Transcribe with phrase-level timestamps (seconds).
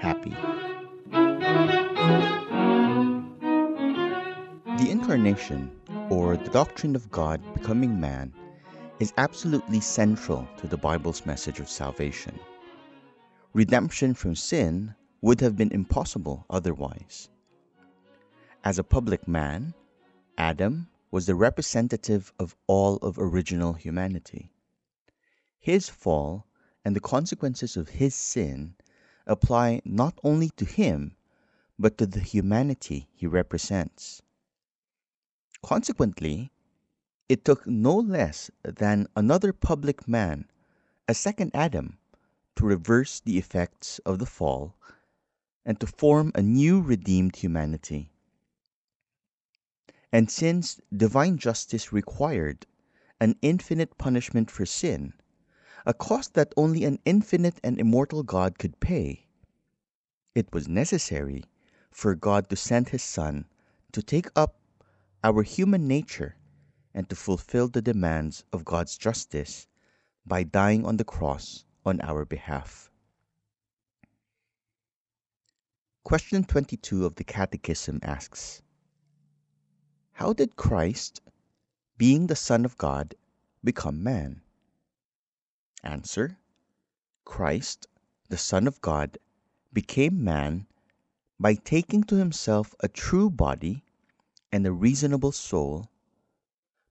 [0.00, 0.34] happy.
[4.78, 5.70] The Incarnation,
[6.08, 8.32] or the doctrine of God becoming man,
[9.00, 12.38] is absolutely central to the Bible's message of salvation.
[13.54, 17.28] Redemption from sin would have been impossible otherwise.
[18.64, 19.74] As a public man,
[20.36, 24.50] Adam was the representative of all of original humanity.
[25.58, 26.46] His fall
[26.84, 28.74] and the consequences of his sin
[29.28, 31.14] apply not only to him,
[31.78, 34.22] but to the humanity he represents.
[35.62, 36.50] Consequently,
[37.28, 40.48] it took no less than another public man,
[41.06, 41.98] a second Adam,
[42.56, 44.74] to reverse the effects of the fall
[45.64, 48.10] and to form a new redeemed humanity.
[50.10, 52.66] And since divine justice required
[53.20, 55.12] an infinite punishment for sin,
[55.86, 59.26] a cost that only an infinite and immortal God could pay,
[60.34, 61.44] it was necessary
[61.90, 63.46] for God to send His Son
[63.92, 64.60] to take up
[65.24, 66.36] our human nature
[66.94, 69.66] and to fulfill the demands of God's justice
[70.26, 72.90] by dying on the cross on our behalf.
[76.04, 78.62] Question 22 of the Catechism asks
[80.12, 81.20] How did Christ,
[81.96, 83.14] being the Son of God,
[83.62, 84.42] become man?
[85.84, 86.38] Answer
[87.24, 87.86] Christ,
[88.28, 89.16] the Son of God,
[89.72, 90.66] became man
[91.38, 93.84] by taking to himself a true body
[94.50, 95.88] and a reasonable soul,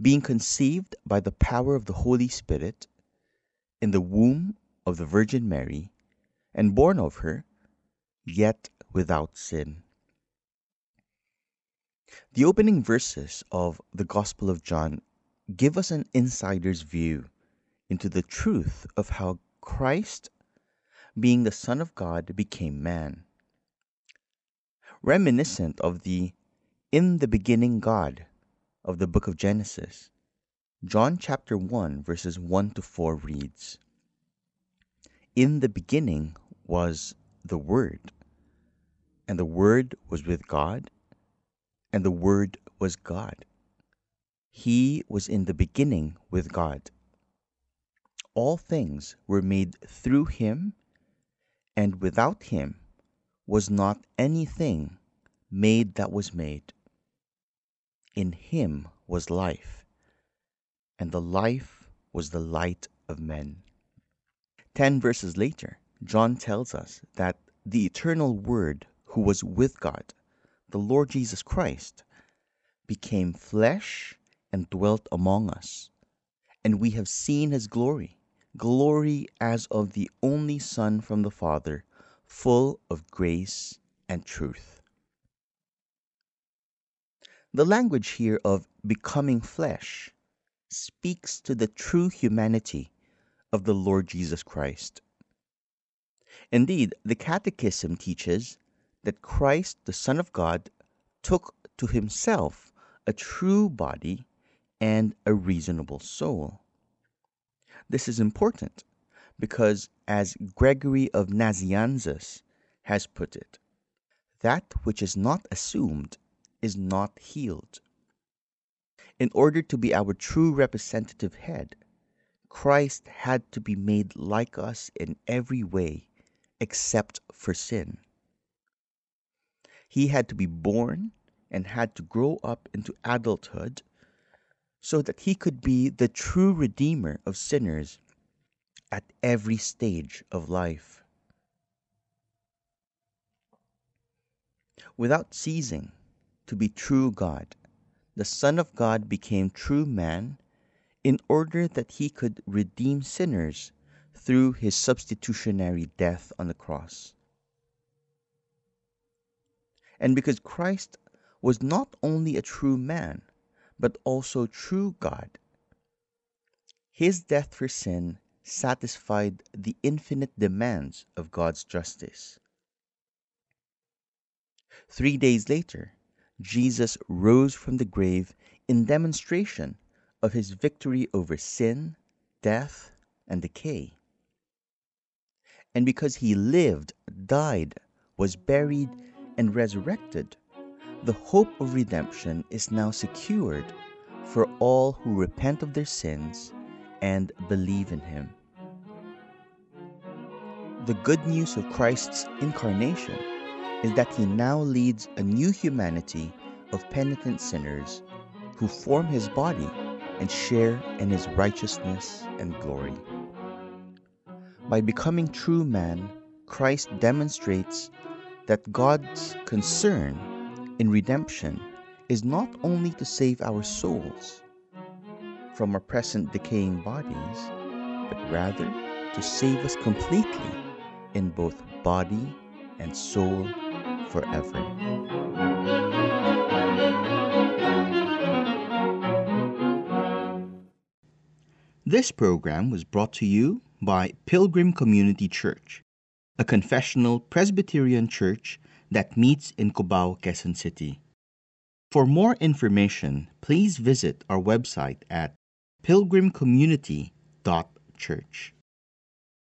[0.00, 2.86] being conceived by the power of the Holy Spirit
[3.80, 5.90] in the womb of the Virgin Mary,
[6.54, 7.44] and born of her,
[8.24, 9.82] yet without sin.
[12.34, 15.00] The opening verses of the Gospel of John
[15.56, 17.30] give us an insider's view
[17.88, 20.30] into the truth of how Christ,
[21.18, 23.24] being the Son of God, became man.
[25.02, 26.32] Reminiscent of the
[26.90, 28.26] in the beginning God
[28.84, 30.10] of the book of Genesis,
[30.84, 33.78] John chapter 1 verses 1 to 4 reads,
[35.34, 37.14] In the beginning was
[37.44, 38.12] the Word,
[39.26, 40.90] and the Word was with God,
[41.92, 43.44] and the Word was God.
[44.50, 46.90] He was in the beginning with God.
[48.36, 50.74] All things were made through him,
[51.76, 52.80] and without him
[53.46, 54.98] was not anything
[55.50, 56.72] made that was made.
[58.14, 59.86] In him was life,
[60.98, 63.62] and the life was the light of men.
[64.74, 70.12] Ten verses later, John tells us that the eternal Word who was with God,
[70.68, 72.02] the Lord Jesus Christ,
[72.88, 74.18] became flesh
[74.52, 75.88] and dwelt among us.
[76.64, 78.18] And we have seen his glory,
[78.56, 81.84] glory as of the only Son from the Father,
[82.24, 83.78] full of grace
[84.08, 84.80] and truth.
[87.52, 90.10] The language here of becoming flesh
[90.68, 92.90] speaks to the true humanity
[93.52, 95.00] of the Lord Jesus Christ.
[96.50, 98.58] Indeed, the Catechism teaches
[99.04, 100.70] that Christ, the Son of God,
[101.22, 102.72] took to himself
[103.06, 104.26] a true body
[104.80, 106.63] and a reasonable soul.
[107.90, 108.84] This is important
[109.36, 112.40] because, as Gregory of Nazianzus
[112.82, 113.58] has put it,
[114.42, 116.16] that which is not assumed
[116.62, 117.80] is not healed.
[119.18, 121.74] In order to be our true representative head,
[122.48, 126.06] Christ had to be made like us in every way
[126.60, 127.98] except for sin.
[129.88, 131.10] He had to be born
[131.50, 133.82] and had to grow up into adulthood
[134.84, 137.98] so that he could be the true Redeemer of sinners
[138.92, 141.02] at every stage of life.
[144.98, 145.90] Without ceasing,
[146.46, 147.56] to be true God.
[148.14, 150.36] The Son of God became true man
[151.02, 153.72] in order that he could redeem sinners
[154.12, 157.14] through his substitutionary death on the cross.
[159.98, 160.98] And because Christ
[161.40, 163.22] was not only a true man,
[163.78, 165.30] but also true God,
[166.90, 172.38] his death for sin satisfied the infinite demands of God's justice.
[174.88, 175.92] Three days later,
[176.40, 178.34] Jesus rose from the grave
[178.68, 179.76] in demonstration
[180.22, 181.96] of his victory over sin,
[182.42, 182.92] death,
[183.26, 183.94] and decay.
[185.74, 186.92] And because he lived,
[187.26, 187.74] died,
[188.16, 188.90] was buried,
[189.36, 190.36] and resurrected,
[191.04, 193.64] the hope of redemption is now secured
[194.24, 196.54] for all who repent of their sins
[197.02, 198.30] and believe in him.
[200.86, 203.18] The good news of Christ's incarnation
[203.82, 206.32] is that he now leads a new humanity
[206.72, 208.02] of penitent sinners
[208.56, 209.68] who form his body
[210.20, 212.94] and share in his righteousness and glory.
[214.70, 216.08] By becoming true man,
[216.46, 217.90] Christ demonstrates
[218.46, 220.18] that God's concern
[220.78, 221.60] in redemption
[222.08, 224.42] is not only to save our souls
[225.54, 227.50] from our present decaying bodies,
[228.08, 228.66] but rather
[229.14, 230.50] to save us completely
[231.14, 232.34] in both body
[232.80, 233.48] and soul
[234.08, 234.60] forever.
[241.86, 245.84] This program was brought to you by Pilgrim Community Church,
[246.38, 248.58] a confessional Presbyterian church
[248.94, 251.00] that meets in Cubao, Quezon City.
[251.92, 255.34] For more information, please visit our website at
[255.84, 258.53] pilgrimcommunity.church.